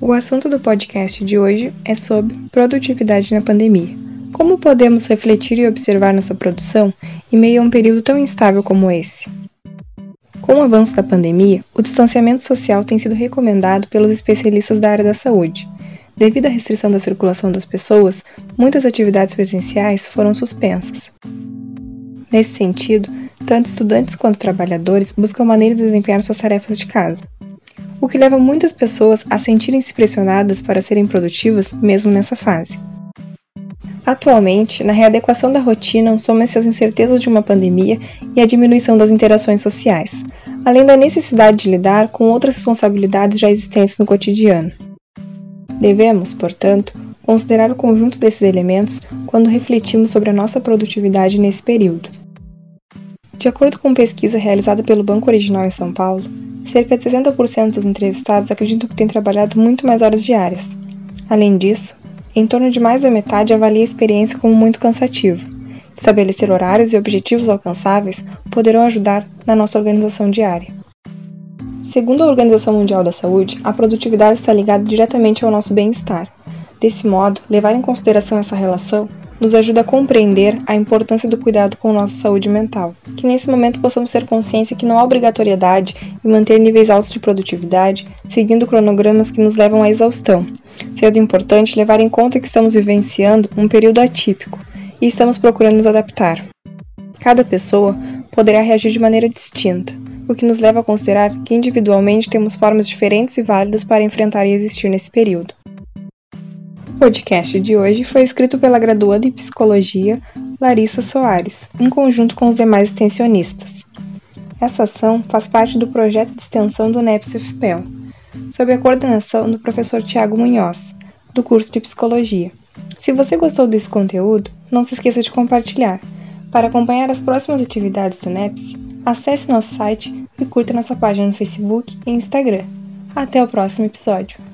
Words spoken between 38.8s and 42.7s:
das interações sociais, além da necessidade de lidar com outras